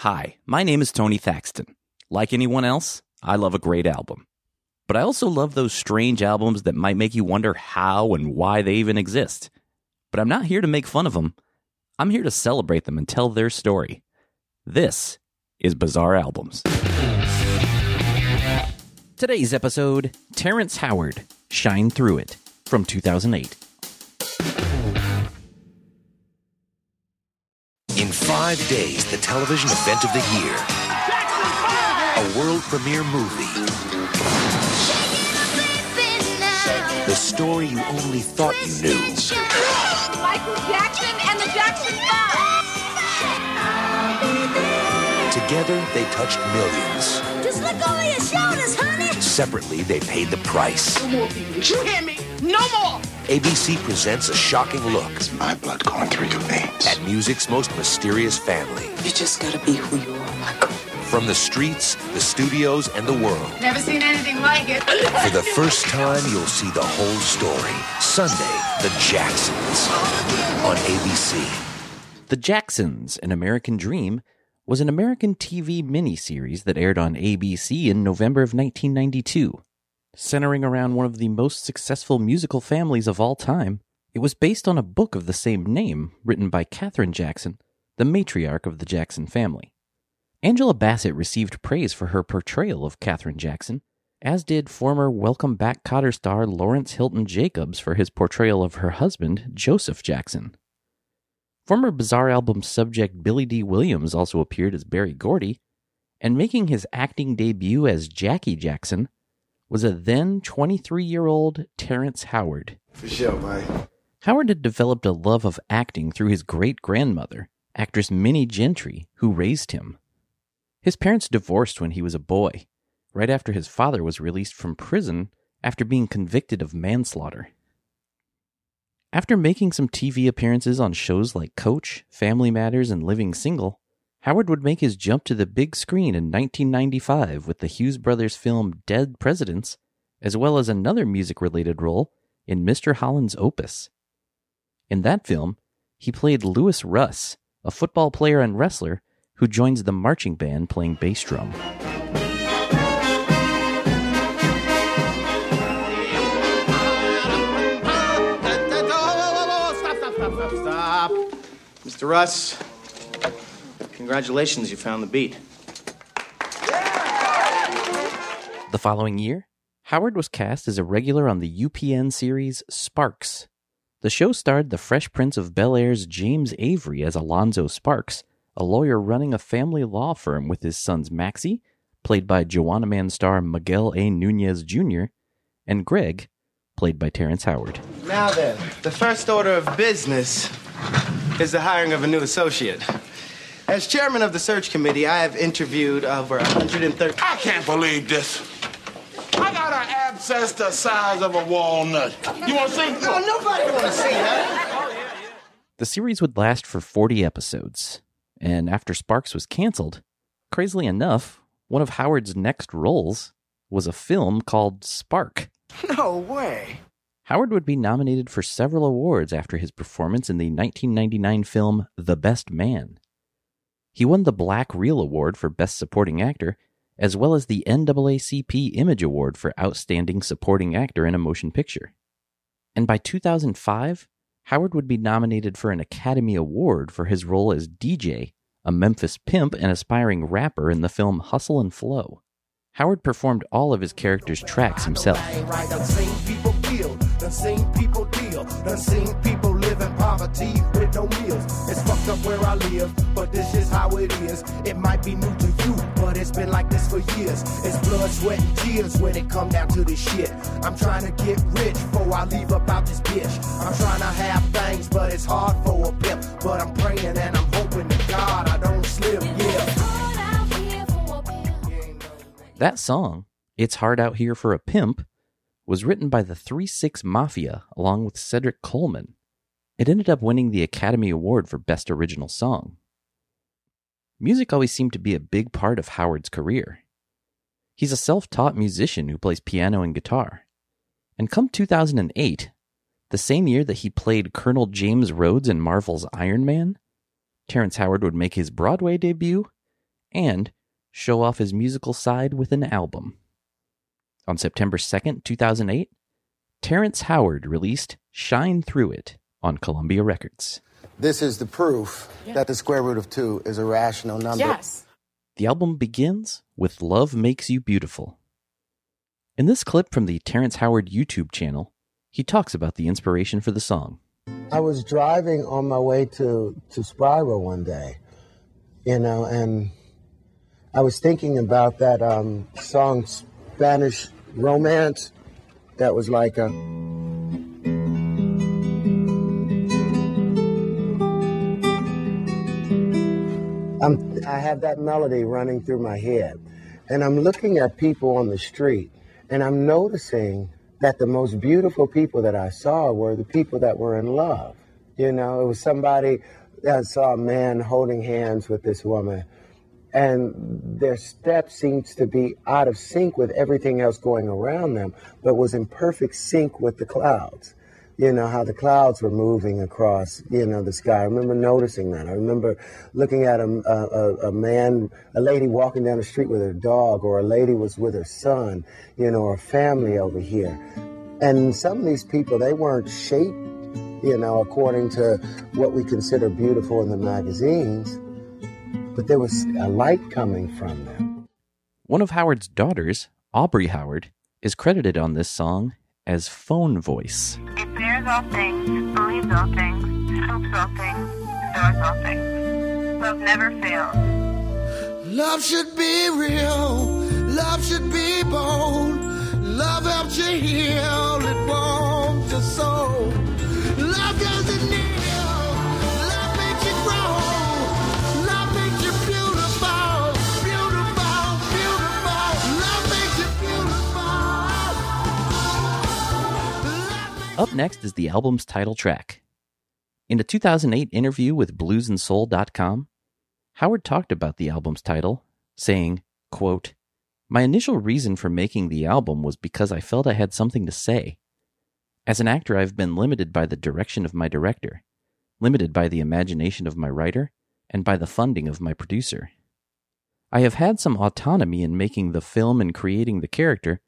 Hi, 0.00 0.36
my 0.46 0.62
name 0.62 0.80
is 0.80 0.92
Tony 0.92 1.18
Thaxton. 1.18 1.76
Like 2.08 2.32
anyone 2.32 2.64
else, 2.64 3.02
I 3.22 3.36
love 3.36 3.52
a 3.52 3.58
great 3.58 3.86
album. 3.86 4.26
But 4.88 4.96
I 4.96 5.02
also 5.02 5.28
love 5.28 5.52
those 5.52 5.74
strange 5.74 6.22
albums 6.22 6.62
that 6.62 6.74
might 6.74 6.96
make 6.96 7.14
you 7.14 7.22
wonder 7.22 7.52
how 7.52 8.14
and 8.14 8.34
why 8.34 8.62
they 8.62 8.76
even 8.76 8.96
exist. 8.96 9.50
But 10.10 10.18
I'm 10.18 10.28
not 10.30 10.46
here 10.46 10.62
to 10.62 10.66
make 10.66 10.86
fun 10.86 11.06
of 11.06 11.12
them. 11.12 11.34
I'm 11.98 12.08
here 12.08 12.22
to 12.22 12.30
celebrate 12.30 12.84
them 12.84 12.96
and 12.96 13.06
tell 13.06 13.28
their 13.28 13.50
story. 13.50 14.02
This 14.64 15.18
is 15.58 15.74
Bizarre 15.74 16.16
Albums. 16.16 16.62
Today's 19.18 19.52
episode 19.52 20.16
Terrence 20.34 20.78
Howard, 20.78 21.24
Shine 21.50 21.90
Through 21.90 22.16
It, 22.16 22.38
from 22.64 22.86
2008. 22.86 23.54
In 28.10 28.14
five 28.14 28.58
days, 28.68 29.08
the 29.08 29.18
television 29.18 29.70
event 29.70 30.02
of 30.02 30.12
the 30.12 30.18
year. 30.34 30.56
A 32.18 32.24
world 32.36 32.60
premiere 32.62 33.04
movie. 33.04 33.46
The 37.06 37.14
story 37.14 37.66
you 37.66 37.78
only 37.78 38.18
thought 38.18 38.56
you 38.66 38.82
knew. 38.82 38.98
Michael 40.20 40.58
Jackson 40.66 41.14
and 41.30 41.38
the 41.38 41.46
Jackson 41.54 41.94
Five. 42.10 42.50
Together, 45.32 45.78
they 45.94 46.02
touched 46.10 46.40
millions. 46.52 47.22
Just 47.44 47.62
look 47.62 47.78
over 47.88 48.04
your 48.04 48.18
shoulders, 48.18 48.74
honey. 48.74 49.12
Separately, 49.20 49.82
they 49.82 50.00
paid 50.00 50.30
the 50.30 50.38
price. 50.38 51.00
Did 51.54 51.70
you 51.70 51.80
hear 51.84 52.02
me? 52.02 52.18
No 52.42 52.58
more. 52.76 53.00
ABC 53.30 53.76
presents 53.84 54.28
a 54.28 54.34
shocking 54.34 54.84
look 54.88 55.12
My 55.38 55.54
blood 55.54 55.84
going 55.84 56.10
through 56.10 56.26
your 56.26 56.40
veins. 56.40 56.84
at 56.84 57.00
music's 57.04 57.48
most 57.48 57.70
mysterious 57.76 58.36
family. 58.36 58.86
You 59.04 59.12
just 59.12 59.40
gotta 59.40 59.64
be 59.64 59.74
who 59.76 59.98
you 59.98 60.18
are, 60.18 60.36
Michael. 60.40 60.66
From 61.12 61.26
the 61.26 61.34
streets, 61.34 61.94
the 62.12 62.18
studios, 62.18 62.88
and 62.88 63.06
the 63.06 63.12
world. 63.12 63.52
Never 63.60 63.78
seen 63.78 64.02
anything 64.02 64.40
like 64.40 64.68
it. 64.68 64.82
For 64.82 65.30
the 65.30 65.44
first 65.54 65.86
time, 65.86 66.22
you'll 66.32 66.46
see 66.46 66.70
the 66.70 66.82
whole 66.82 67.20
story. 67.20 67.76
Sunday, 68.00 68.56
The 68.82 68.92
Jacksons 68.98 69.88
on 70.64 70.74
ABC. 70.90 72.26
The 72.26 72.36
Jacksons, 72.36 73.16
An 73.18 73.30
American 73.30 73.76
Dream, 73.76 74.22
was 74.66 74.80
an 74.80 74.88
American 74.88 75.36
TV 75.36 75.84
miniseries 75.84 76.64
that 76.64 76.76
aired 76.76 76.98
on 76.98 77.14
ABC 77.14 77.86
in 77.86 78.02
November 78.02 78.42
of 78.42 78.54
1992. 78.54 79.62
Centering 80.16 80.64
around 80.64 80.96
one 80.96 81.06
of 81.06 81.18
the 81.18 81.28
most 81.28 81.64
successful 81.64 82.18
musical 82.18 82.60
families 82.60 83.06
of 83.06 83.20
all 83.20 83.36
time, 83.36 83.80
it 84.12 84.18
was 84.18 84.34
based 84.34 84.66
on 84.66 84.76
a 84.76 84.82
book 84.82 85.14
of 85.14 85.26
the 85.26 85.32
same 85.32 85.64
name 85.64 86.10
written 86.24 86.50
by 86.50 86.64
Katherine 86.64 87.12
Jackson, 87.12 87.60
the 87.96 88.04
matriarch 88.04 88.66
of 88.66 88.78
the 88.78 88.84
Jackson 88.84 89.28
family. 89.28 89.72
Angela 90.42 90.74
Bassett 90.74 91.14
received 91.14 91.62
praise 91.62 91.92
for 91.92 92.08
her 92.08 92.24
portrayal 92.24 92.84
of 92.84 92.98
Katherine 92.98 93.38
Jackson, 93.38 93.82
as 94.20 94.42
did 94.42 94.68
former 94.68 95.08
Welcome 95.08 95.54
Back 95.54 95.84
Kotter 95.84 96.12
star 96.12 96.44
Lawrence 96.44 96.94
Hilton 96.94 97.24
Jacobs 97.24 97.78
for 97.78 97.94
his 97.94 98.10
portrayal 98.10 98.64
of 98.64 98.76
her 98.76 98.90
husband, 98.90 99.52
Joseph 99.54 100.02
Jackson. 100.02 100.56
Former 101.68 101.92
Bizarre 101.92 102.30
Album 102.30 102.62
subject 102.62 103.22
Billy 103.22 103.46
Dee 103.46 103.62
Williams 103.62 104.12
also 104.12 104.40
appeared 104.40 104.74
as 104.74 104.82
Berry 104.82 105.14
Gordy, 105.14 105.60
and 106.20 106.36
making 106.36 106.66
his 106.66 106.84
acting 106.92 107.36
debut 107.36 107.86
as 107.86 108.08
Jackie 108.08 108.56
Jackson 108.56 109.08
was 109.70 109.84
a 109.84 109.92
then 109.92 110.40
23 110.40 111.04
year 111.04 111.26
old 111.26 111.64
Terrence 111.78 112.24
Howard. 112.24 112.78
For 112.92 113.08
sure, 113.08 113.40
man. 113.40 113.88
Howard 114.24 114.50
had 114.50 114.60
developed 114.60 115.06
a 115.06 115.12
love 115.12 115.46
of 115.46 115.58
acting 115.70 116.12
through 116.12 116.28
his 116.28 116.42
great 116.42 116.82
grandmother, 116.82 117.48
actress 117.74 118.10
Minnie 118.10 118.44
Gentry, 118.44 119.08
who 119.14 119.32
raised 119.32 119.72
him. 119.72 119.96
His 120.82 120.96
parents 120.96 121.28
divorced 121.28 121.80
when 121.80 121.92
he 121.92 122.02
was 122.02 122.14
a 122.14 122.18
boy, 122.18 122.66
right 123.14 123.30
after 123.30 123.52
his 123.52 123.68
father 123.68 124.02
was 124.02 124.20
released 124.20 124.54
from 124.54 124.76
prison 124.76 125.30
after 125.62 125.84
being 125.84 126.06
convicted 126.06 126.60
of 126.60 126.74
manslaughter. 126.74 127.50
After 129.12 129.36
making 129.36 129.72
some 129.72 129.88
TV 129.88 130.28
appearances 130.28 130.78
on 130.78 130.92
shows 130.92 131.34
like 131.34 131.56
Coach, 131.56 132.04
Family 132.10 132.50
Matters, 132.50 132.90
and 132.90 133.02
Living 133.02 133.34
Single, 133.34 133.79
Howard 134.24 134.50
would 134.50 134.62
make 134.62 134.80
his 134.80 134.96
jump 134.96 135.24
to 135.24 135.34
the 135.34 135.46
big 135.46 135.74
screen 135.74 136.14
in 136.14 136.24
1995 136.24 137.46
with 137.46 137.60
the 137.60 137.66
Hughes 137.66 137.96
brothers 137.96 138.36
film 138.36 138.82
Dead 138.84 139.18
Presidents, 139.18 139.78
as 140.20 140.36
well 140.36 140.58
as 140.58 140.68
another 140.68 141.06
music 141.06 141.40
related 141.40 141.80
role 141.80 142.12
in 142.46 142.64
Mr. 142.64 142.96
Holland's 142.96 143.34
Opus. 143.38 143.88
In 144.90 145.00
that 145.02 145.26
film, 145.26 145.56
he 145.96 146.12
played 146.12 146.44
Louis 146.44 146.84
Russ, 146.84 147.38
a 147.64 147.70
football 147.70 148.10
player 148.10 148.40
and 148.40 148.58
wrestler 148.58 149.00
who 149.36 149.48
joins 149.48 149.84
the 149.84 149.92
marching 149.92 150.34
band 150.34 150.68
playing 150.68 150.96
bass 150.96 151.22
drum. 151.22 151.54
Mr. 161.86 162.08
Russ, 162.08 162.58
congratulations, 164.00 164.70
you 164.70 164.78
found 164.78 165.02
the 165.02 165.06
beat. 165.06 165.36
The 168.72 168.78
following 168.78 169.18
year, 169.18 169.46
Howard 169.84 170.16
was 170.16 170.26
cast 170.26 170.66
as 170.68 170.78
a 170.78 170.84
regular 170.84 171.28
on 171.28 171.40
the 171.40 171.64
UPN 171.64 172.10
series 172.10 172.62
Sparks. 172.70 173.46
The 174.00 174.08
show 174.08 174.32
starred 174.32 174.70
the 174.70 174.78
Fresh 174.78 175.12
Prince 175.12 175.36
of 175.36 175.54
Bel 175.54 175.76
Air's 175.76 176.06
James 176.06 176.54
Avery 176.58 177.02
as 177.02 177.14
Alonzo 177.14 177.66
Sparks, 177.66 178.22
a 178.56 178.64
lawyer 178.64 178.98
running 178.98 179.34
a 179.34 179.38
family 179.38 179.84
law 179.84 180.14
firm 180.14 180.48
with 180.48 180.62
his 180.62 180.78
sons 180.78 181.10
Maxie, 181.10 181.60
played 182.02 182.26
by 182.26 182.44
Juwanna 182.44 182.86
Mann 182.86 183.10
star 183.10 183.42
Miguel 183.42 183.92
A. 183.94 184.08
Nunez 184.08 184.62
Jr., 184.62 185.04
and 185.66 185.84
Greg, 185.84 186.28
played 186.74 186.98
by 186.98 187.10
Terrence 187.10 187.44
Howard. 187.44 187.80
Now 188.06 188.30
then, 188.30 188.56
the 188.80 188.90
first 188.90 189.28
order 189.28 189.52
of 189.52 189.76
business 189.76 190.48
is 191.38 191.52
the 191.52 191.60
hiring 191.60 191.92
of 191.92 192.02
a 192.02 192.06
new 192.06 192.20
associate. 192.20 192.82
As 193.70 193.86
chairman 193.86 194.20
of 194.22 194.32
the 194.32 194.38
search 194.40 194.72
committee, 194.72 195.06
I 195.06 195.18
have 195.18 195.36
interviewed 195.36 196.04
over 196.04 196.38
130. 196.38 197.14
I 197.22 197.36
can't 197.36 197.64
believe 197.64 198.08
this. 198.08 198.42
I 199.34 199.52
got 199.52 199.72
an 199.72 199.88
abscess 199.88 200.50
the 200.50 200.72
size 200.72 201.22
of 201.22 201.36
a 201.36 201.44
walnut. 201.44 202.12
You 202.48 202.56
want 202.56 202.70
to 202.70 202.76
see? 202.76 202.90
No, 203.00 203.20
nobody 203.20 203.70
want 203.70 203.84
to 203.84 203.92
see 203.92 204.10
that. 204.10 205.32
The 205.78 205.86
series 205.86 206.20
would 206.20 206.36
last 206.36 206.66
for 206.66 206.80
40 206.80 207.24
episodes, 207.24 208.02
and 208.40 208.68
after 208.68 208.92
Sparks 208.92 209.34
was 209.34 209.46
canceled, 209.46 210.02
crazily 210.50 210.86
enough, 210.86 211.40
one 211.68 211.80
of 211.80 211.90
Howard's 211.90 212.34
next 212.34 212.74
roles 212.74 213.32
was 213.70 213.86
a 213.86 213.92
film 213.92 214.42
called 214.42 214.82
Spark. 214.82 215.48
No 215.96 216.18
way. 216.18 216.80
Howard 217.26 217.52
would 217.52 217.64
be 217.64 217.76
nominated 217.76 218.28
for 218.28 218.42
several 218.42 218.84
awards 218.84 219.32
after 219.32 219.58
his 219.58 219.70
performance 219.70 220.28
in 220.28 220.38
the 220.38 220.50
1999 220.50 221.44
film 221.44 221.86
The 221.96 222.16
Best 222.16 222.50
Man. 222.50 222.98
He 223.92 224.04
won 224.04 224.22
the 224.22 224.32
Black 224.32 224.74
Reel 224.74 225.00
Award 225.00 225.36
for 225.36 225.48
Best 225.48 225.76
Supporting 225.76 226.22
Actor, 226.22 226.56
as 226.98 227.16
well 227.16 227.34
as 227.34 227.46
the 227.46 227.64
NAACP 227.66 228.72
Image 228.74 229.02
Award 229.02 229.36
for 229.36 229.52
Outstanding 229.58 230.22
Supporting 230.22 230.76
Actor 230.76 231.06
in 231.06 231.14
a 231.14 231.18
Motion 231.18 231.50
Picture. 231.50 231.92
And 232.76 232.86
by 232.86 232.98
2005, 232.98 234.08
Howard 234.44 234.74
would 234.74 234.88
be 234.88 234.96
nominated 234.96 235.56
for 235.56 235.70
an 235.70 235.80
Academy 235.80 236.34
Award 236.34 236.90
for 236.90 237.06
his 237.06 237.24
role 237.24 237.52
as 237.52 237.68
DJ, 237.68 238.32
a 238.64 238.72
Memphis 238.72 239.18
pimp 239.18 239.54
and 239.54 239.72
aspiring 239.72 240.24
rapper 240.24 240.70
in 240.70 240.80
the 240.80 240.88
film 240.88 241.20
Hustle 241.20 241.60
and 241.60 241.72
Flow. 241.72 242.22
Howard 242.72 243.02
performed 243.02 243.44
all 243.50 243.72
of 243.72 243.80
his 243.80 243.92
characters' 243.92 244.42
tracks 244.42 244.84
himself. 244.84 245.18
Where 252.30 252.46
I 252.46 252.54
live, 252.54 252.94
but 253.12 253.32
this 253.32 253.54
is 253.54 253.70
how 253.70 253.88
it 253.96 254.12
is. 254.22 254.44
It 254.64 254.76
might 254.76 255.02
be 255.04 255.16
new 255.16 255.34
to 255.36 255.46
you, 255.64 255.74
but 255.96 256.16
it's 256.16 256.30
been 256.30 256.50
like 256.50 256.70
this 256.70 256.88
for 256.88 257.00
years. 257.18 257.42
It's 257.64 257.76
blood, 257.88 258.08
sweat, 258.10 258.38
and 258.40 258.56
tears 258.58 258.96
when 258.98 259.16
it 259.16 259.28
come 259.28 259.48
down 259.48 259.68
to 259.70 259.82
this 259.82 259.98
shit. 259.98 260.30
I'm 260.62 260.76
trying 260.76 261.04
to 261.06 261.24
get 261.24 261.42
rich 261.60 261.74
before 261.74 262.14
I 262.14 262.24
leave 262.26 262.52
about 262.52 262.86
this 262.86 263.00
bitch. 263.00 263.34
I'm 263.66 263.74
trying 263.74 263.98
to 263.98 264.12
have 264.24 264.44
things, 264.50 264.88
but 264.88 265.12
it's 265.12 265.24
hard 265.24 265.56
for 265.64 265.88
a 265.88 265.92
pimp. 265.92 266.24
But 266.40 266.60
I'm 266.60 266.72
praying 266.74 267.18
and 267.18 267.36
I'm 267.36 267.52
hoping 267.52 267.88
to 267.88 267.98
God 268.08 268.48
I 268.48 268.58
don't 268.58 268.86
slip, 268.86 269.22
yeah. 269.24 269.86
That 272.58 272.78
song, 272.78 273.24
It's 273.56 273.76
Hard 273.76 273.98
Out 273.98 274.16
Here 274.16 274.36
for 274.36 274.52
a 274.52 274.58
Pimp, 274.60 275.04
was 275.66 275.84
written 275.84 276.08
by 276.08 276.22
the 276.22 276.36
3 276.36 276.66
6 276.66 277.02
Mafia 277.02 277.64
along 277.76 278.04
with 278.04 278.16
Cedric 278.16 278.62
Coleman. 278.62 279.14
It 279.80 279.88
ended 279.88 280.10
up 280.10 280.20
winning 280.20 280.50
the 280.50 280.62
Academy 280.62 281.08
Award 281.08 281.48
for 281.48 281.56
Best 281.56 281.90
Original 281.90 282.28
Song. 282.28 282.76
Music 284.20 284.52
always 284.52 284.72
seemed 284.72 284.92
to 284.92 284.98
be 284.98 285.14
a 285.14 285.20
big 285.20 285.52
part 285.52 285.78
of 285.78 285.88
Howard's 285.88 286.28
career. 286.28 286.80
He's 287.76 287.90
a 287.90 287.96
self 287.96 288.28
taught 288.28 288.54
musician 288.54 289.08
who 289.08 289.16
plays 289.16 289.40
piano 289.40 289.80
and 289.80 289.94
guitar. 289.94 290.42
And 291.18 291.30
come 291.30 291.48
2008, 291.48 292.50
the 293.08 293.16
same 293.16 293.46
year 293.46 293.64
that 293.64 293.78
he 293.78 293.88
played 293.88 294.34
Colonel 294.34 294.66
James 294.66 295.12
Rhodes 295.12 295.48
in 295.48 295.62
Marvel's 295.62 296.06
Iron 296.12 296.44
Man, 296.44 296.76
Terrence 297.48 297.78
Howard 297.78 298.02
would 298.02 298.14
make 298.14 298.34
his 298.34 298.50
Broadway 298.50 298.98
debut 298.98 299.46
and 300.12 300.52
show 300.90 301.22
off 301.22 301.38
his 301.38 301.54
musical 301.54 301.94
side 301.94 302.34
with 302.34 302.52
an 302.52 302.64
album. 302.64 303.16
On 304.28 304.36
September 304.36 304.76
2nd, 304.76 305.24
2008, 305.24 305.88
Terrence 306.60 307.00
Howard 307.00 307.46
released 307.46 307.96
Shine 308.12 308.60
Through 308.60 308.92
It 308.92 309.16
on 309.42 309.58
Columbia 309.58 310.02
Records. 310.02 310.60
This 310.98 311.22
is 311.22 311.38
the 311.38 311.46
proof 311.46 312.08
that 312.26 312.46
the 312.46 312.54
square 312.54 312.82
root 312.82 312.98
of 312.98 313.08
two 313.08 313.42
is 313.44 313.58
a 313.58 313.64
rational 313.64 314.18
number. 314.18 314.44
Yes. 314.44 314.86
The 315.36 315.46
album 315.46 315.76
begins 315.76 316.42
with 316.56 316.82
Love 316.82 317.14
Makes 317.14 317.48
You 317.48 317.60
Beautiful. 317.60 318.18
In 319.38 319.46
this 319.46 319.64
clip 319.64 319.92
from 319.92 320.04
the 320.04 320.18
Terrence 320.18 320.56
Howard 320.56 320.90
YouTube 320.90 321.32
channel, 321.32 321.72
he 322.10 322.22
talks 322.22 322.54
about 322.54 322.74
the 322.74 322.88
inspiration 322.88 323.40
for 323.40 323.50
the 323.50 323.60
song. 323.60 324.00
I 324.52 324.60
was 324.60 324.84
driving 324.84 325.44
on 325.46 325.68
my 325.68 325.78
way 325.78 326.04
to, 326.04 326.60
to 326.70 326.84
Spiral 326.84 327.42
one 327.42 327.64
day, 327.64 327.98
you 328.84 328.98
know, 328.98 329.24
and 329.24 329.70
I 330.74 330.82
was 330.82 331.00
thinking 331.00 331.38
about 331.38 331.78
that 331.78 332.02
um, 332.02 332.46
song, 332.56 333.06
Spanish 333.06 334.08
Romance, 334.34 335.12
that 335.78 335.94
was 335.94 336.10
like 336.10 336.36
a. 336.36 336.48
I'm, 343.82 344.20
I 344.26 344.38
have 344.38 344.60
that 344.60 344.78
melody 344.78 345.24
running 345.24 345.62
through 345.62 345.82
my 345.82 345.98
head, 345.98 346.38
and 346.90 347.02
I'm 347.02 347.20
looking 347.20 347.58
at 347.58 347.78
people 347.78 348.16
on 348.18 348.28
the 348.28 348.36
street, 348.36 348.92
and 349.30 349.42
I'm 349.42 349.66
noticing 349.66 350.50
that 350.80 350.98
the 350.98 351.06
most 351.06 351.40
beautiful 351.40 351.86
people 351.86 352.22
that 352.22 352.34
I 352.34 352.50
saw 352.50 352.92
were 352.92 353.16
the 353.16 353.24
people 353.24 353.60
that 353.60 353.78
were 353.78 353.98
in 353.98 354.06
love. 354.06 354.56
You 354.98 355.12
know, 355.12 355.40
it 355.40 355.46
was 355.46 355.60
somebody 355.60 356.18
that 356.62 356.84
saw 356.84 357.14
a 357.14 357.16
man 357.16 357.60
holding 357.60 358.02
hands 358.02 358.50
with 358.50 358.62
this 358.62 358.84
woman, 358.84 359.24
and 359.94 360.78
their 360.78 360.98
step 360.98 361.50
seems 361.50 361.94
to 361.94 362.06
be 362.06 362.34
out 362.46 362.68
of 362.68 362.76
sync 362.76 363.16
with 363.16 363.30
everything 363.30 363.80
else 363.80 363.96
going 363.96 364.28
around 364.28 364.74
them, 364.74 364.94
but 365.22 365.36
was 365.36 365.54
in 365.54 365.64
perfect 365.64 366.16
sync 366.16 366.60
with 366.60 366.76
the 366.76 366.86
clouds. 366.86 367.54
You 368.00 368.14
know, 368.14 368.28
how 368.28 368.44
the 368.44 368.54
clouds 368.54 369.02
were 369.02 369.10
moving 369.10 369.60
across, 369.60 370.22
you 370.30 370.46
know, 370.46 370.62
the 370.62 370.72
sky. 370.72 371.00
I 371.00 371.02
remember 371.02 371.34
noticing 371.34 371.90
that. 371.90 372.08
I 372.08 372.12
remember 372.12 372.56
looking 372.94 373.24
at 373.24 373.40
a, 373.40 373.44
a, 373.44 374.28
a 374.28 374.32
man, 374.32 374.88
a 375.14 375.20
lady 375.20 375.46
walking 375.46 375.84
down 375.84 375.98
the 375.98 376.02
street 376.02 376.30
with 376.30 376.40
her 376.40 376.54
dog, 376.54 377.04
or 377.04 377.18
a 377.18 377.22
lady 377.22 377.52
was 377.52 377.76
with 377.76 377.92
her 377.92 378.06
son, 378.06 378.64
you 378.96 379.10
know, 379.10 379.18
or 379.18 379.34
a 379.34 379.38
family 379.38 379.98
over 379.98 380.18
here. 380.18 380.58
And 381.20 381.54
some 381.54 381.80
of 381.80 381.84
these 381.84 382.02
people, 382.02 382.38
they 382.38 382.54
weren't 382.54 382.88
shaped, 382.88 383.36
you 384.02 384.16
know, 384.16 384.40
according 384.40 384.88
to 384.92 385.18
what 385.52 385.72
we 385.72 385.84
consider 385.84 386.30
beautiful 386.30 386.80
in 386.80 386.88
the 386.88 386.96
magazines, 386.96 387.98
but 388.96 389.08
there 389.08 389.18
was 389.18 389.44
a 389.58 389.68
light 389.68 390.00
coming 390.10 390.48
from 390.56 390.86
them. 390.86 391.28
One 391.84 392.00
of 392.00 392.12
Howard's 392.12 392.48
daughters, 392.48 393.08
Aubrey 393.34 393.66
Howard, 393.66 394.10
is 394.40 394.54
credited 394.54 394.96
on 394.96 395.12
this 395.12 395.28
song 395.28 395.74
as 396.06 396.28
phone 396.28 396.80
voice. 396.80 397.38
It 398.00 398.04
bears 398.04 398.16
all 398.16 398.30
things, 398.30 398.94
believes 398.94 399.30
all 399.30 399.46
things, 399.52 400.26
hopes 400.26 400.48
all 400.54 400.68
things, 400.68 401.10
adores 401.54 401.76
all 401.84 402.02
things. 402.02 403.02
Love 403.02 403.18
never 403.18 403.50
fails. 403.60 405.06
Love 405.06 405.42
should 405.42 405.76
be 405.76 406.08
real. 406.08 406.86
Love 407.28 407.62
should 407.62 407.92
be 407.92 408.22
bold. 408.22 409.02
Love 409.42 409.84
helps 409.84 410.16
you 410.16 410.38
heal. 410.38 411.18
It 411.20 411.46
warms 411.46 412.32
your 412.32 412.40
soul. 412.40 413.12
Love 413.76 414.18
doesn't 414.18 414.70
kneel. 414.70 414.89
Up 427.40 427.54
next 427.54 427.84
is 427.84 427.94
the 427.94 428.10
album's 428.10 428.44
title 428.44 428.74
track. 428.74 429.22
In 430.10 430.20
a 430.20 430.22
2008 430.22 430.90
interview 430.92 431.34
with 431.34 431.56
bluesandsoul.com, 431.56 432.88
Howard 433.54 433.82
talked 433.82 434.12
about 434.12 434.36
the 434.36 434.50
album's 434.50 434.82
title, 434.82 435.24
saying, 435.56 436.02
quote, 436.30 436.74
My 437.30 437.40
initial 437.40 437.78
reason 437.78 438.14
for 438.16 438.28
making 438.28 438.68
the 438.68 438.84
album 438.84 439.22
was 439.22 439.36
because 439.36 439.72
I 439.72 439.80
felt 439.80 440.06
I 440.06 440.12
had 440.12 440.34
something 440.34 440.66
to 440.66 440.70
say. 440.70 441.16
As 442.06 442.20
an 442.20 442.28
actor, 442.28 442.58
I've 442.58 442.76
been 442.76 442.94
limited 442.94 443.32
by 443.32 443.46
the 443.46 443.56
direction 443.56 444.04
of 444.04 444.12
my 444.12 444.28
director, 444.28 444.82
limited 445.40 445.72
by 445.72 445.88
the 445.88 446.00
imagination 446.00 446.66
of 446.66 446.76
my 446.76 446.90
writer, 446.90 447.30
and 447.70 447.86
by 447.86 447.96
the 447.96 448.06
funding 448.06 448.48
of 448.48 448.60
my 448.60 448.74
producer. 448.74 449.30
I 450.30 450.40
have 450.40 450.54
had 450.54 450.78
some 450.78 450.98
autonomy 450.98 451.62
in 451.62 451.74
making 451.74 452.12
the 452.12 452.20
film 452.20 452.60
and 452.60 452.74
creating 452.74 453.22
the 453.22 453.28
character, 453.28 453.80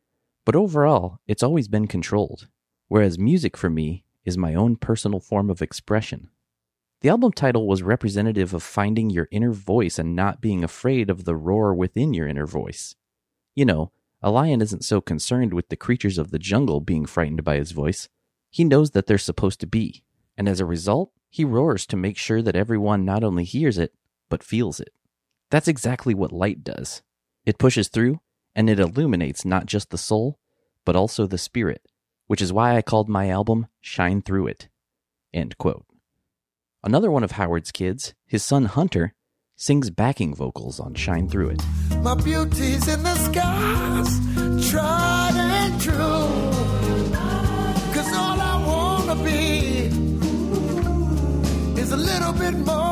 but 0.47 0.57
overall, 0.57 1.19
it's 1.27 1.43
always 1.43 1.69
been 1.69 1.87
controlled, 1.87 2.49
whereas 2.93 3.19
music 3.19 3.57
for 3.57 3.71
me 3.71 4.05
is 4.27 4.37
my 4.37 4.55
own 4.55 4.77
personal 4.77 5.19
form 5.19 5.49
of 5.49 5.63
expression. 5.63 6.29
The 7.01 7.09
album 7.09 7.33
title 7.33 7.67
was 7.67 7.83
representative 7.83 8.53
of 8.53 8.63
finding 8.63 9.09
your 9.09 9.29
inner 9.31 9.53
voice 9.53 9.99
and 9.99 10.15
not 10.15 10.43
being 10.43 10.63
afraid 10.63 11.09
of 11.09 11.25
the 11.25 11.35
roar 11.35 11.73
within 11.73 12.13
your 12.13 12.29
inner 12.29 12.47
voice. 12.47 12.95
You 13.55 13.65
know, 13.65 13.93
a 14.21 14.31
lion 14.31 14.61
isn't 14.61 14.85
so 14.85 15.01
concerned 15.01 15.55
with 15.55 15.71
the 15.71 15.75
creatures 15.75 16.19
of 16.19 16.33
the 16.33 16.39
jungle 16.39 16.83
being 16.83 17.07
frightened 17.07 17.43
by 17.43 17.57
his 17.57 17.71
voice. 17.71 18.11
He 18.51 18.63
knows 18.63 18.91
that 18.91 19.07
they're 19.07 19.17
supposed 19.17 19.61
to 19.61 19.67
be, 19.67 20.05
and 20.37 20.47
as 20.47 20.61
a 20.61 20.67
result, 20.67 21.13
he 21.31 21.47
roars 21.47 21.87
to 21.87 21.97
make 21.97 22.19
sure 22.19 22.43
that 22.43 22.57
everyone 22.57 23.07
not 23.07 23.25
only 23.25 23.45
hears 23.45 23.79
it, 23.79 23.95
but 24.29 24.45
feels 24.45 24.81
it. 24.81 24.93
That's 25.49 25.67
exactly 25.67 26.13
what 26.13 26.31
light 26.31 26.63
does. 26.63 27.01
It 27.47 27.57
pushes 27.57 27.89
through, 27.89 28.21
and 28.55 28.69
it 28.69 28.79
illuminates 28.79 29.47
not 29.47 29.65
just 29.65 29.89
the 29.89 29.97
soul, 29.97 30.39
but 30.85 30.95
also 30.95 31.27
the 31.27 31.39
spirit, 31.39 31.81
which 32.33 32.41
is 32.41 32.51
why 32.51 32.75
I 32.79 32.81
called 32.81 33.11
my 33.11 33.29
album 33.29 33.67
Shine 33.83 34.23
Through 34.23 34.47
It. 34.47 34.71
End 35.35 35.59
quote. 35.59 35.85
Another 36.83 37.11
one 37.11 37.23
of 37.25 37.33
Howard's 37.33 37.71
kids, 37.71 38.15
his 38.27 38.43
son 38.43 38.65
Hunter, 38.65 39.13
sings 39.55 39.91
backing 39.91 40.35
vocals 40.35 40.81
on 40.81 40.95
Shine 40.95 41.29
Through 41.29 41.51
It. 41.51 41.63
My 41.99 42.15
beauty's 42.15 42.89
in 42.89 43.03
the 43.03 43.15
skies, 43.17 44.71
tried 44.71 45.35
and 45.35 45.79
true. 45.79 46.31
Cause 47.93 48.11
all 48.15 48.41
I 48.41 48.65
wanna 48.67 49.23
be 49.23 49.91
is 51.83 51.93
a 51.93 51.99
little 51.99 52.33
bit 52.33 52.55
more 52.55 52.92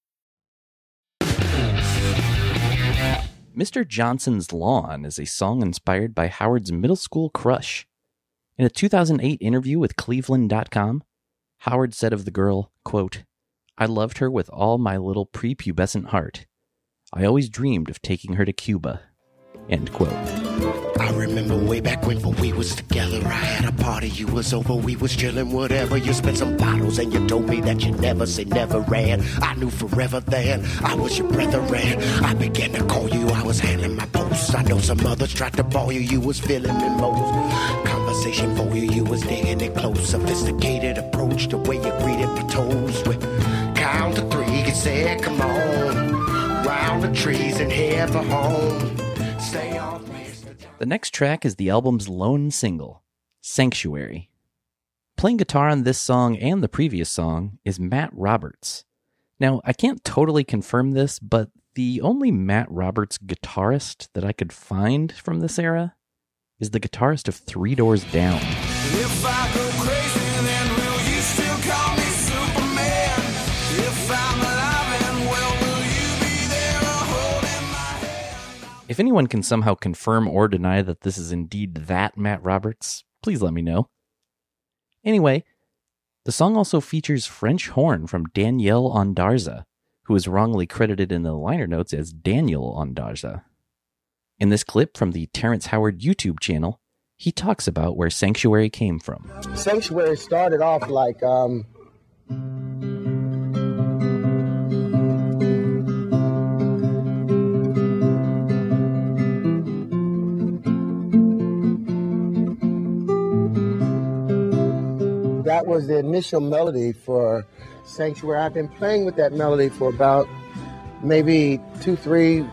Mr. 3.55 3.85
Johnson's 3.85 4.53
Lawn 4.53 5.03
is 5.03 5.19
a 5.19 5.25
song 5.25 5.61
inspired 5.61 6.15
by 6.15 6.27
Howard's 6.27 6.71
middle 6.71 6.95
school 6.95 7.29
crush. 7.29 7.85
In 8.57 8.65
a 8.65 8.69
2008 8.69 9.37
interview 9.41 9.77
with 9.77 9.97
Cleveland.com, 9.97 11.03
Howard 11.59 11.93
said 11.93 12.13
of 12.13 12.23
the 12.23 12.31
girl, 12.31 12.71
quote, 12.85 13.23
I 13.77 13.85
loved 13.85 14.19
her 14.19 14.31
with 14.31 14.49
all 14.51 14.77
my 14.77 14.95
little 14.95 15.25
prepubescent 15.25 16.07
heart. 16.07 16.45
I 17.13 17.25
always 17.25 17.49
dreamed 17.49 17.89
of 17.89 18.01
taking 18.01 18.33
her 18.33 18.45
to 18.45 18.53
Cuba. 18.53 19.01
End 19.69 19.91
quote. 19.93 20.11
I 20.99 21.11
remember 21.13 21.55
way 21.55 21.79
back 21.79 22.05
when, 22.05 22.21
when 22.21 22.35
we 22.41 22.51
was 22.51 22.75
together. 22.75 23.25
I 23.25 23.29
had 23.29 23.73
a 23.73 23.83
party, 23.83 24.09
you 24.09 24.27
was 24.27 24.53
over, 24.53 24.75
we 24.75 24.95
was 24.95 25.15
chilling, 25.15 25.51
whatever. 25.51 25.97
You 25.97 26.13
spent 26.13 26.37
some 26.37 26.57
bottles 26.57 26.99
and 26.99 27.13
you 27.13 27.25
told 27.27 27.47
me 27.47 27.61
that 27.61 27.83
you 27.83 27.91
never 27.93 28.25
say 28.25 28.43
never 28.43 28.81
ran. 28.81 29.23
I 29.41 29.55
knew 29.55 29.69
forever 29.69 30.19
then 30.19 30.65
I 30.83 30.95
was 30.95 31.17
your 31.17 31.29
brethren. 31.29 32.01
I 32.23 32.33
began 32.33 32.73
to 32.73 32.83
call 32.85 33.09
you, 33.09 33.29
I 33.29 33.43
was 33.43 33.59
handling 33.59 33.95
my 33.95 34.05
posts. 34.07 34.53
I 34.53 34.63
know 34.63 34.79
some 34.79 35.05
others 35.05 35.33
tried 35.33 35.53
to 35.53 35.63
ball 35.63 35.91
you, 35.91 36.01
you 36.01 36.19
was 36.19 36.39
feeling 36.39 36.77
me 36.77 36.89
most. 36.89 37.33
Conversation 37.85 38.55
for 38.55 38.75
you, 38.75 38.91
you 38.91 39.03
was 39.05 39.21
digging 39.21 39.61
it 39.61 39.75
close. 39.75 40.09
Sophisticated 40.09 40.97
approach, 40.97 41.47
the 41.47 41.57
way 41.57 41.77
you 41.77 41.91
greeted 42.03 42.27
my 42.27 42.43
toes. 42.49 43.07
With 43.07 43.21
count 43.75 44.15
to 44.15 44.29
three, 44.29 44.63
you 44.63 44.71
said, 44.71 45.21
come 45.21 45.41
on. 45.41 46.65
Round 46.65 47.03
the 47.03 47.11
trees 47.13 47.59
and 47.59 47.71
head 47.71 48.11
for 48.11 48.23
home. 48.23 49.00
The 50.81 50.87
next 50.87 51.13
track 51.13 51.45
is 51.45 51.57
the 51.57 51.69
album's 51.69 52.09
lone 52.09 52.49
single, 52.49 53.03
Sanctuary. 53.39 54.31
Playing 55.15 55.37
guitar 55.37 55.69
on 55.69 55.83
this 55.83 55.99
song 55.99 56.35
and 56.37 56.63
the 56.63 56.67
previous 56.67 57.07
song 57.07 57.59
is 57.63 57.79
Matt 57.79 58.09
Roberts. 58.13 58.83
Now, 59.39 59.61
I 59.63 59.73
can't 59.73 60.03
totally 60.03 60.43
confirm 60.43 60.93
this, 60.93 61.19
but 61.19 61.51
the 61.75 62.01
only 62.01 62.31
Matt 62.31 62.65
Roberts 62.71 63.19
guitarist 63.19 64.07
that 64.15 64.25
I 64.25 64.31
could 64.31 64.51
find 64.51 65.11
from 65.11 65.39
this 65.39 65.59
era 65.59 65.93
is 66.59 66.71
the 66.71 66.79
guitarist 66.79 67.27
of 67.27 67.35
Three 67.35 67.75
Doors 67.75 68.03
Down. 68.05 68.41
If 78.91 78.99
anyone 78.99 79.27
can 79.27 79.41
somehow 79.41 79.75
confirm 79.75 80.27
or 80.27 80.49
deny 80.49 80.81
that 80.81 80.99
this 80.99 81.17
is 81.17 81.31
indeed 81.31 81.75
that 81.75 82.17
Matt 82.17 82.43
Roberts, 82.43 83.05
please 83.23 83.41
let 83.41 83.53
me 83.53 83.61
know. 83.61 83.87
Anyway, 85.05 85.45
the 86.25 86.33
song 86.33 86.57
also 86.57 86.81
features 86.81 87.25
French 87.25 87.69
horn 87.69 88.05
from 88.05 88.25
Danielle 88.33 88.91
Ondarza, 88.91 89.63
who 90.07 90.15
is 90.15 90.27
wrongly 90.27 90.67
credited 90.67 91.09
in 91.09 91.23
the 91.23 91.31
liner 91.31 91.67
notes 91.67 91.93
as 91.93 92.11
Daniel 92.11 92.75
Ondarza. 92.77 93.43
In 94.39 94.49
this 94.49 94.65
clip 94.65 94.97
from 94.97 95.13
the 95.13 95.27
Terrence 95.27 95.67
Howard 95.67 96.01
YouTube 96.01 96.41
channel, 96.41 96.81
he 97.15 97.31
talks 97.31 97.69
about 97.69 97.95
where 97.95 98.09
Sanctuary 98.09 98.69
came 98.69 98.99
from. 98.99 99.31
Sanctuary 99.55 100.17
started 100.17 100.61
off 100.61 100.89
like 100.89 101.23
um, 101.23 101.65
that 115.51 115.67
was 115.67 115.87
the 115.87 115.97
initial 115.97 116.39
melody 116.39 116.93
for 116.93 117.45
Sanctuary. 117.83 118.39
I've 118.39 118.53
been 118.53 118.69
playing 118.69 119.03
with 119.03 119.17
that 119.17 119.33
melody 119.33 119.67
for 119.67 119.89
about 119.89 120.25
maybe 121.03 121.59
two, 121.81 121.97
three 121.97 122.45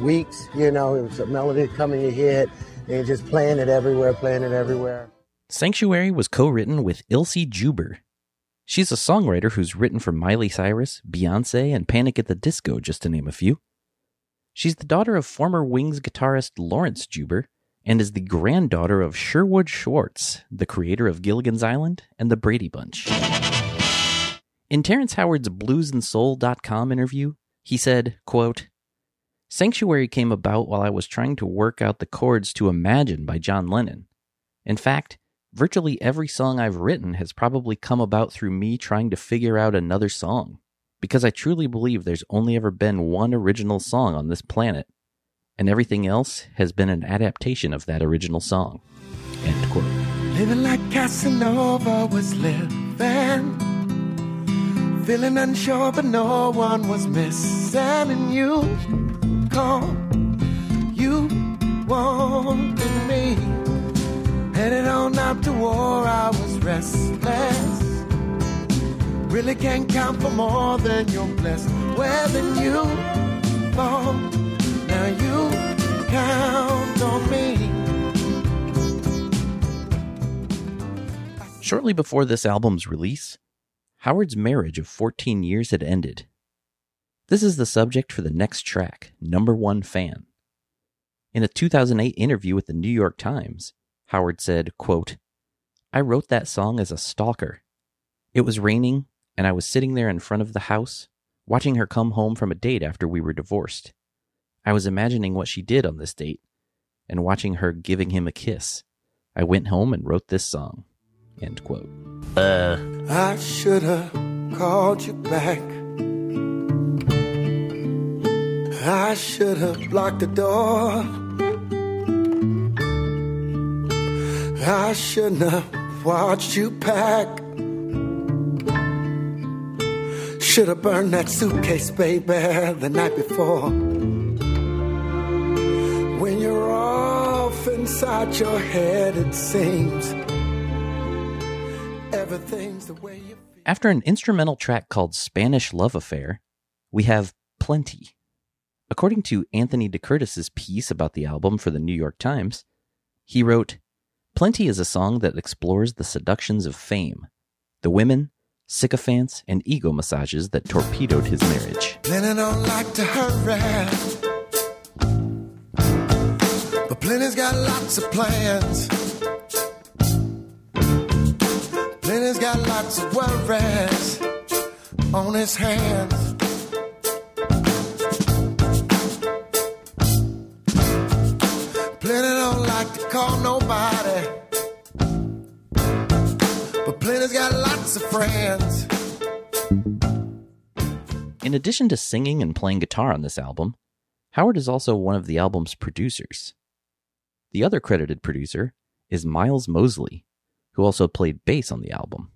weeks. 0.00 0.48
You 0.54 0.70
know, 0.70 0.94
it 0.94 1.02
was 1.02 1.20
a 1.20 1.26
melody 1.26 1.68
coming 1.68 2.00
in 2.00 2.14
your 2.14 2.32
head 2.32 2.50
and 2.88 3.06
just 3.06 3.26
playing 3.26 3.58
it 3.58 3.68
everywhere, 3.68 4.14
playing 4.14 4.44
it 4.44 4.52
everywhere. 4.52 5.10
Sanctuary 5.50 6.10
was 6.10 6.26
co 6.26 6.48
written 6.48 6.82
with 6.82 7.06
Ilsey 7.10 7.46
Juber. 7.46 7.98
She's 8.64 8.90
a 8.90 8.96
songwriter 8.96 9.52
who's 9.52 9.76
written 9.76 9.98
for 9.98 10.12
Miley 10.12 10.48
Cyrus, 10.48 11.02
Beyonce, 11.08 11.74
and 11.74 11.86
Panic 11.86 12.18
at 12.18 12.28
the 12.28 12.34
Disco, 12.34 12.80
just 12.80 13.02
to 13.02 13.10
name 13.10 13.28
a 13.28 13.32
few. 13.32 13.60
She's 14.54 14.76
the 14.76 14.86
daughter 14.86 15.16
of 15.16 15.26
former 15.26 15.62
Wings 15.62 16.00
guitarist 16.00 16.52
Laurence 16.58 17.06
Juber 17.06 17.50
and 17.84 18.00
is 18.00 18.12
the 18.12 18.20
granddaughter 18.20 19.00
of 19.00 19.16
Sherwood 19.16 19.68
Schwartz, 19.68 20.42
the 20.50 20.66
creator 20.66 21.06
of 21.06 21.22
Gilligan's 21.22 21.62
Island 21.62 22.04
and 22.18 22.30
the 22.30 22.36
Brady 22.36 22.68
Bunch. 22.68 23.08
In 24.70 24.82
Terrence 24.82 25.14
Howard's 25.14 25.48
bluesandsoul.com 25.48 26.92
interview, 26.92 27.34
he 27.64 27.76
said, 27.76 28.18
quote, 28.26 28.68
Sanctuary 29.50 30.08
came 30.08 30.30
about 30.30 30.68
while 30.68 30.82
I 30.82 30.90
was 30.90 31.06
trying 31.06 31.36
to 31.36 31.46
work 31.46 31.80
out 31.80 31.98
the 32.00 32.06
chords 32.06 32.52
to 32.54 32.68
Imagine 32.68 33.24
by 33.24 33.38
John 33.38 33.66
Lennon. 33.66 34.06
In 34.66 34.76
fact, 34.76 35.16
virtually 35.54 36.00
every 36.02 36.28
song 36.28 36.60
I've 36.60 36.76
written 36.76 37.14
has 37.14 37.32
probably 37.32 37.74
come 37.74 38.00
about 38.00 38.30
through 38.30 38.50
me 38.50 38.76
trying 38.76 39.08
to 39.08 39.16
figure 39.16 39.56
out 39.56 39.74
another 39.74 40.10
song, 40.10 40.58
because 41.00 41.24
I 41.24 41.30
truly 41.30 41.66
believe 41.66 42.04
there's 42.04 42.24
only 42.28 42.56
ever 42.56 42.70
been 42.70 43.04
one 43.04 43.32
original 43.32 43.80
song 43.80 44.14
on 44.14 44.28
this 44.28 44.42
planet, 44.42 44.86
and 45.58 45.68
everything 45.68 46.06
else 46.06 46.46
has 46.54 46.72
been 46.72 46.88
an 46.88 47.04
adaptation 47.04 47.72
of 47.72 47.84
that 47.86 48.02
original 48.02 48.40
song. 48.40 48.80
End 49.44 49.70
quote. 49.72 49.84
Living 50.38 50.62
like 50.62 50.80
Casanova 50.90 52.06
was 52.06 52.34
living. 52.36 52.96
Feeling 55.04 55.38
unsure, 55.38 55.90
but 55.90 56.04
no 56.04 56.50
one 56.50 56.86
was 56.86 57.06
missing. 57.06 57.80
And 58.10 58.32
you 58.32 58.62
called, 59.50 59.96
you 60.94 61.28
wanted 61.86 63.06
me. 63.08 63.36
Headed 64.54 64.86
on 64.86 65.18
out 65.18 65.42
to 65.44 65.52
war, 65.52 66.06
I 66.06 66.28
was 66.28 66.58
restless. 66.58 67.82
Really 69.32 69.54
can't 69.54 69.88
count 69.88 70.20
for 70.20 70.30
more 70.30 70.78
than 70.78 71.08
you're 71.08 71.26
blessed. 71.36 71.68
Well, 71.96 72.28
then 72.28 72.62
you 72.62 72.84
fall. 73.72 74.14
Shortly 81.68 81.92
before 81.92 82.24
this 82.24 82.46
album's 82.46 82.86
release, 82.86 83.36
Howard's 83.98 84.34
marriage 84.34 84.78
of 84.78 84.88
14 84.88 85.42
years 85.42 85.70
had 85.70 85.82
ended. 85.82 86.26
This 87.28 87.42
is 87.42 87.58
the 87.58 87.66
subject 87.66 88.10
for 88.10 88.22
the 88.22 88.30
next 88.30 88.62
track, 88.62 89.12
Number 89.20 89.54
One 89.54 89.82
Fan. 89.82 90.24
In 91.34 91.42
a 91.42 91.48
2008 91.48 92.14
interview 92.16 92.54
with 92.54 92.68
the 92.68 92.72
New 92.72 92.88
York 92.88 93.18
Times, 93.18 93.74
Howard 94.06 94.40
said, 94.40 94.78
quote, 94.78 95.18
I 95.92 96.00
wrote 96.00 96.28
that 96.28 96.48
song 96.48 96.80
as 96.80 96.90
a 96.90 96.96
stalker. 96.96 97.60
It 98.32 98.42
was 98.42 98.58
raining, 98.58 99.04
and 99.36 99.46
I 99.46 99.52
was 99.52 99.66
sitting 99.66 99.92
there 99.92 100.08
in 100.08 100.20
front 100.20 100.40
of 100.40 100.54
the 100.54 100.60
house, 100.60 101.08
watching 101.46 101.74
her 101.74 101.86
come 101.86 102.12
home 102.12 102.34
from 102.34 102.50
a 102.50 102.54
date 102.54 102.82
after 102.82 103.06
we 103.06 103.20
were 103.20 103.34
divorced. 103.34 103.92
I 104.68 104.72
was 104.72 104.86
imagining 104.86 105.32
what 105.32 105.48
she 105.48 105.62
did 105.62 105.86
on 105.86 105.96
this 105.96 106.12
date, 106.12 106.42
and 107.08 107.24
watching 107.24 107.54
her 107.54 107.72
giving 107.72 108.10
him 108.10 108.28
a 108.28 108.32
kiss. 108.32 108.84
I 109.34 109.42
went 109.42 109.68
home 109.68 109.94
and 109.94 110.06
wrote 110.06 110.28
this 110.28 110.44
song. 110.44 110.84
End 111.40 111.64
quote. 111.64 111.88
Uh, 112.36 112.76
I 113.08 113.36
should 113.36 113.82
have 113.82 114.12
called 114.58 115.00
you 115.06 115.14
back. 115.14 115.62
I 118.86 119.14
should 119.14 119.56
have 119.56 119.88
blocked 119.88 120.20
the 120.20 120.26
door. 120.26 121.02
I 124.66 124.92
shouldn't 124.92 125.50
have 125.50 126.04
watched 126.04 126.56
you 126.56 126.72
pack. 126.72 127.38
Should 130.42 130.68
have 130.68 130.82
burned 130.82 131.14
that 131.14 131.30
suitcase, 131.30 131.90
baby, 131.90 132.26
the 132.26 132.90
night 132.92 133.16
before. 133.16 133.72
Inside 137.88 138.38
your 138.38 138.58
head, 138.58 139.16
it 139.16 139.34
seems 139.34 140.12
everything's 142.12 142.86
the 142.86 142.94
way 142.94 143.16
you 143.16 143.34
feel. 143.34 143.62
After 143.64 143.88
an 143.88 144.02
instrumental 144.04 144.56
track 144.56 144.90
called 144.90 145.14
Spanish 145.14 145.72
Love 145.72 145.94
Affair, 145.94 146.42
we 146.92 147.04
have 147.04 147.32
Plenty. 147.58 148.10
According 148.90 149.22
to 149.22 149.46
Anthony 149.54 149.88
De 149.88 149.98
DeCurtis's 149.98 150.50
piece 150.50 150.90
about 150.90 151.14
the 151.14 151.24
album 151.24 151.56
for 151.56 151.70
the 151.70 151.78
New 151.78 151.94
York 151.94 152.18
Times, 152.18 152.66
he 153.24 153.42
wrote, 153.42 153.78
Plenty 154.36 154.68
is 154.68 154.78
a 154.78 154.84
song 154.84 155.20
that 155.20 155.38
explores 155.38 155.94
the 155.94 156.04
seductions 156.04 156.66
of 156.66 156.76
fame, 156.76 157.26
the 157.82 157.90
women, 157.90 158.30
sycophants, 158.66 159.42
and 159.48 159.62
ego 159.64 159.92
massages 159.92 160.50
that 160.50 160.68
torpedoed 160.68 161.24
his 161.24 161.40
marriage. 161.40 161.98
Plenty 162.02 162.34
don't 162.34 162.62
like 162.64 162.92
to 162.92 163.04
hurry. 163.04 164.17
Plenty's 167.00 167.34
got 167.34 167.54
lots 167.54 167.98
of 167.98 168.10
plans. 168.10 168.88
Plenty's 172.02 172.38
got 172.38 172.58
lots 172.68 173.02
of 173.02 173.14
worries 173.14 174.22
on 175.14 175.34
his 175.34 175.56
hands. 175.56 176.34
Plenty 182.00 182.28
don't 182.28 182.62
like 182.66 182.92
to 182.94 183.08
call 183.10 183.40
nobody. 183.40 184.28
But 186.86 187.00
Plenty's 187.00 187.32
got 187.32 187.52
lots 187.52 187.96
of 187.96 188.02
friends. 188.02 188.86
In 191.44 191.54
addition 191.54 191.88
to 191.88 191.96
singing 191.96 192.42
and 192.42 192.54
playing 192.54 192.80
guitar 192.80 193.12
on 193.12 193.22
this 193.22 193.38
album, 193.38 193.74
Howard 194.32 194.58
is 194.58 194.68
also 194.68 194.94
one 194.94 195.14
of 195.14 195.26
the 195.26 195.38
album's 195.38 195.74
producers. 195.74 196.54
The 197.52 197.64
other 197.64 197.80
credited 197.80 198.22
producer 198.22 198.74
is 199.08 199.24
Miles 199.24 199.68
Mosley, 199.68 200.24
who 200.72 200.84
also 200.84 201.08
played 201.08 201.44
bass 201.44 201.72
on 201.72 201.80
the 201.80 201.90
album. 201.90 202.30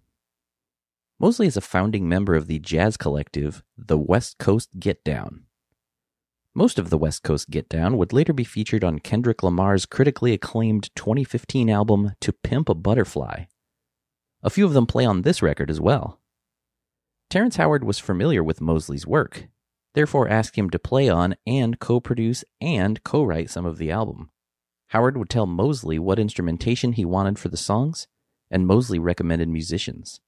Mosley 1.20 1.46
is 1.46 1.56
a 1.56 1.60
founding 1.60 2.08
member 2.08 2.34
of 2.34 2.46
the 2.46 2.58
jazz 2.58 2.96
collective 2.96 3.62
The 3.76 3.98
West 3.98 4.38
Coast 4.38 4.80
Get 4.80 5.04
Down. 5.04 5.44
Most 6.54 6.78
of 6.78 6.90
the 6.90 6.98
West 6.98 7.22
Coast 7.22 7.50
Get 7.50 7.68
Down 7.68 7.96
would 7.96 8.12
later 8.12 8.32
be 8.32 8.42
featured 8.42 8.82
on 8.82 8.98
Kendrick 8.98 9.42
Lamar's 9.42 9.86
critically 9.86 10.32
acclaimed 10.32 10.90
2015 10.96 11.70
album 11.70 12.12
To 12.20 12.32
Pimp 12.32 12.68
a 12.68 12.74
Butterfly. 12.74 13.44
A 14.42 14.50
few 14.50 14.66
of 14.66 14.72
them 14.72 14.86
play 14.86 15.04
on 15.04 15.22
this 15.22 15.42
record 15.42 15.70
as 15.70 15.80
well. 15.80 16.20
Terrence 17.30 17.56
Howard 17.56 17.84
was 17.84 17.98
familiar 17.98 18.42
with 18.42 18.60
Mosley's 18.60 19.06
work, 19.06 19.46
therefore 19.94 20.28
asked 20.28 20.56
him 20.56 20.68
to 20.70 20.78
play 20.78 21.08
on 21.08 21.36
and 21.46 21.78
co 21.78 22.00
produce 22.00 22.44
and 22.60 23.04
co 23.04 23.22
write 23.22 23.48
some 23.48 23.64
of 23.64 23.78
the 23.78 23.90
album. 23.92 24.31
Howard 24.92 25.16
would 25.16 25.30
tell 25.30 25.46
Mosley 25.46 25.98
what 25.98 26.18
instrumentation 26.18 26.92
he 26.92 27.06
wanted 27.06 27.38
for 27.38 27.48
the 27.48 27.56
songs, 27.56 28.08
and 28.50 28.66
Mosley 28.66 28.98
recommended 28.98 29.48
musicians. 29.48 30.20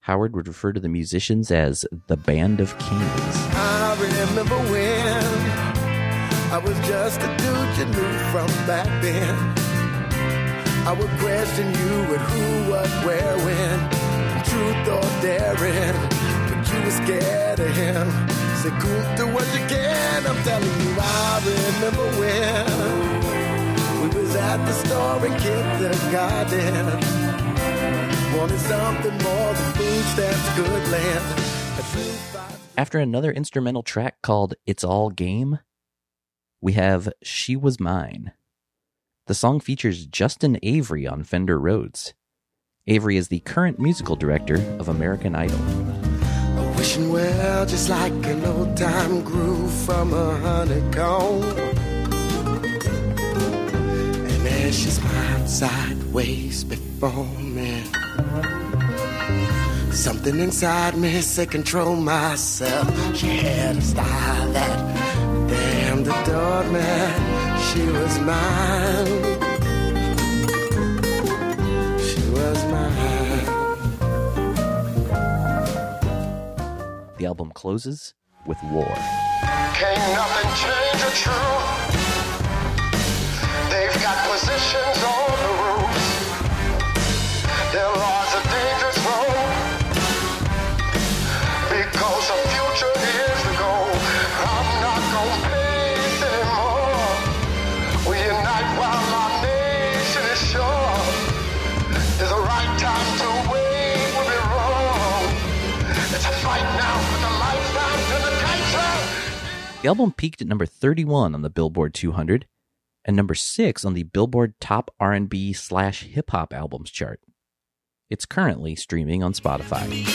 Howard 0.00 0.36
would 0.36 0.46
refer 0.46 0.74
to 0.74 0.80
the 0.80 0.88
musicians 0.90 1.50
as 1.50 1.86
the 2.06 2.18
Band 2.18 2.60
of 2.60 2.78
Kings. 2.78 3.36
I 3.56 3.96
remember 3.98 4.56
when 4.70 5.24
I 6.52 6.58
was 6.62 6.76
just 6.86 7.22
a 7.22 7.28
dude 7.38 7.78
you 7.78 7.86
knew 7.86 8.18
from 8.28 8.48
back 8.66 8.84
then. 9.00 9.34
I 10.86 10.92
would 10.92 11.08
question 11.18 11.68
you 11.68 12.12
with 12.12 12.20
who, 12.20 12.70
what, 12.70 12.90
where, 13.06 13.38
when, 13.46 13.78
truth 14.44 14.88
or 14.92 15.22
daring. 15.22 15.96
But 16.50 16.70
you 16.70 16.82
were 16.84 16.90
scared 16.90 17.60
of 17.60 17.74
him. 17.74 18.10
Say, 18.56 18.76
cool, 18.78 19.16
do 19.16 19.26
what 19.32 19.46
you 19.58 19.66
can. 19.68 20.26
I'm 20.26 20.42
telling 20.44 20.80
you, 20.82 20.96
I 21.00 21.40
remember 21.80 22.18
when 22.20 23.09
at 24.40 24.64
the 24.64 24.72
store 24.72 25.26
in 25.26 25.32
kindergarten. 25.38 26.86
Wanted 28.36 28.60
something 28.60 29.12
more 29.22 29.52
than 29.54 29.72
food 29.74 30.04
stamps, 30.06 30.56
good 30.56 30.88
land. 30.88 31.24
A 31.78 32.80
After 32.80 32.98
another 32.98 33.30
instrumental 33.30 33.82
track 33.82 34.22
called 34.22 34.54
It's 34.66 34.82
All 34.82 35.10
Game, 35.10 35.58
we 36.60 36.72
have 36.72 37.12
She 37.22 37.54
Was 37.56 37.78
Mine. 37.78 38.32
The 39.26 39.34
song 39.34 39.60
features 39.60 40.06
Justin 40.06 40.58
Avery 40.62 41.06
on 41.06 41.22
Fender 41.22 41.58
Rhodes. 41.58 42.14
Avery 42.86 43.16
is 43.16 43.28
the 43.28 43.40
current 43.40 43.78
musical 43.78 44.16
director 44.16 44.56
of 44.78 44.88
American 44.88 45.36
Idol. 45.36 45.58
Wishing 46.76 47.12
well, 47.12 47.66
just 47.66 47.90
like 47.90 48.12
an 48.26 48.44
old 48.44 48.76
time 48.76 49.22
groove 49.22 49.70
from 49.70 50.14
a 50.14 50.36
honeycomb. 50.38 51.89
And 54.70 54.76
as 54.76 54.84
she 54.84 54.90
sideways 55.48 56.62
before 56.62 57.24
me, 57.40 57.82
something 59.90 60.38
inside 60.38 60.96
me 60.96 61.20
said 61.22 61.50
control 61.50 61.96
myself. 61.96 62.86
She 63.16 63.26
had 63.26 63.78
a 63.78 63.80
style 63.80 64.52
that 64.52 65.48
damn 65.48 66.02
adored 66.02 66.70
me. 66.70 66.86
She 67.66 67.82
was 67.90 68.20
mine. 68.20 69.22
She 71.98 72.22
was 72.30 72.64
mine. 72.70 73.46
The 77.18 77.26
album 77.26 77.50
closes 77.54 78.14
with 78.46 78.62
War. 78.70 78.94
Can't 79.74 80.14
nothing 80.14 80.50
change 80.62 81.02
the 81.02 81.10
truth. 81.16 81.89
Positions 84.40 85.02
on 85.04 85.36
the 85.36 85.52
are 88.36 88.46
dangerous 88.48 88.98
road. 89.04 89.52
Because 91.68 92.24
the 92.32 92.40
future 92.48 92.94
is 93.20 93.40
the 93.44 93.54
goal. 93.60 93.92
I'm 94.40 94.68
not 94.80 95.00
gonna 95.12 95.44
face 95.44 96.20
anymore. 96.24 97.04
We 98.08 98.16
unite 98.16 98.68
while 98.80 99.04
nation 99.44 100.24
is 100.32 100.40
sure. 100.48 100.96
There's 102.16 102.32
a 102.32 102.40
right 102.40 102.72
time 102.80 103.10
to 103.20 103.28
wait 103.52 104.08
wrong. 104.56 105.28
It's 106.16 106.24
a 106.24 106.32
fight 106.40 106.64
now 106.80 106.96
with 107.12 107.20
the 107.28 107.32
to 108.08 108.16
the. 108.24 108.40
The 109.82 109.88
album 109.88 110.12
peaked 110.12 110.40
at 110.40 110.48
number 110.48 110.64
31 110.64 111.34
on 111.34 111.42
the 111.42 111.50
Billboard 111.50 111.92
200 111.92 112.46
and 113.10 113.16
number 113.16 113.34
6 113.34 113.84
on 113.84 113.94
the 113.94 114.04
Billboard 114.04 114.54
Top 114.60 114.94
R&B 115.00 115.52
slash 115.52 116.04
Hip 116.04 116.30
Hop 116.30 116.54
Albums 116.54 116.92
chart. 116.92 117.20
It's 118.08 118.24
currently 118.24 118.76
streaming 118.76 119.24
on 119.24 119.32
Spotify. 119.32 120.06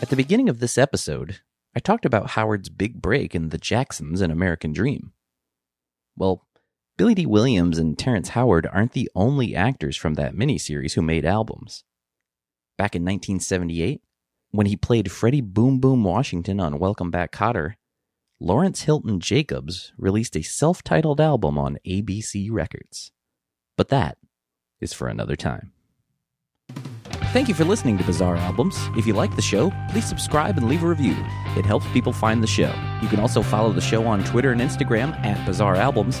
At 0.00 0.08
the 0.08 0.16
beginning 0.16 0.48
of 0.48 0.60
this 0.60 0.78
episode, 0.78 1.40
I 1.76 1.80
talked 1.80 2.06
about 2.06 2.30
Howard's 2.30 2.70
big 2.70 3.02
break 3.02 3.34
in 3.34 3.50
The 3.50 3.58
Jacksons 3.58 4.22
and 4.22 4.32
American 4.32 4.72
Dream. 4.72 5.12
Well, 6.16 6.46
Billy 6.98 7.14
Dee 7.14 7.26
Williams 7.26 7.78
and 7.78 7.96
Terrence 7.96 8.30
Howard 8.30 8.66
aren't 8.72 8.90
the 8.90 9.08
only 9.14 9.54
actors 9.54 9.96
from 9.96 10.14
that 10.14 10.34
miniseries 10.34 10.94
who 10.94 11.00
made 11.00 11.24
albums. 11.24 11.84
Back 12.76 12.96
in 12.96 13.02
1978, 13.02 14.02
when 14.50 14.66
he 14.66 14.76
played 14.76 15.12
Freddie 15.12 15.40
Boom 15.40 15.78
Boom 15.78 16.02
Washington 16.02 16.58
on 16.58 16.80
Welcome 16.80 17.12
Back 17.12 17.30
Kotter, 17.30 17.74
Lawrence 18.40 18.82
Hilton 18.82 19.20
Jacobs 19.20 19.92
released 19.96 20.36
a 20.36 20.42
self 20.42 20.82
titled 20.82 21.20
album 21.20 21.56
on 21.56 21.78
ABC 21.86 22.48
Records. 22.50 23.12
But 23.76 23.90
that 23.90 24.18
is 24.80 24.92
for 24.92 25.06
another 25.06 25.36
time. 25.36 25.70
Thank 27.32 27.46
you 27.46 27.54
for 27.54 27.64
listening 27.64 27.96
to 27.98 28.04
Bizarre 28.04 28.38
Albums. 28.38 28.76
If 28.96 29.06
you 29.06 29.12
like 29.12 29.36
the 29.36 29.42
show, 29.42 29.72
please 29.90 30.08
subscribe 30.08 30.56
and 30.56 30.68
leave 30.68 30.82
a 30.82 30.88
review. 30.88 31.14
It 31.56 31.64
helps 31.64 31.86
people 31.92 32.12
find 32.12 32.42
the 32.42 32.48
show. 32.48 32.74
You 33.00 33.06
can 33.06 33.20
also 33.20 33.40
follow 33.40 33.72
the 33.72 33.80
show 33.80 34.04
on 34.04 34.24
Twitter 34.24 34.50
and 34.50 34.60
Instagram 34.60 35.14
at 35.24 35.46
Bizarre 35.46 35.76
Albums, 35.76 36.20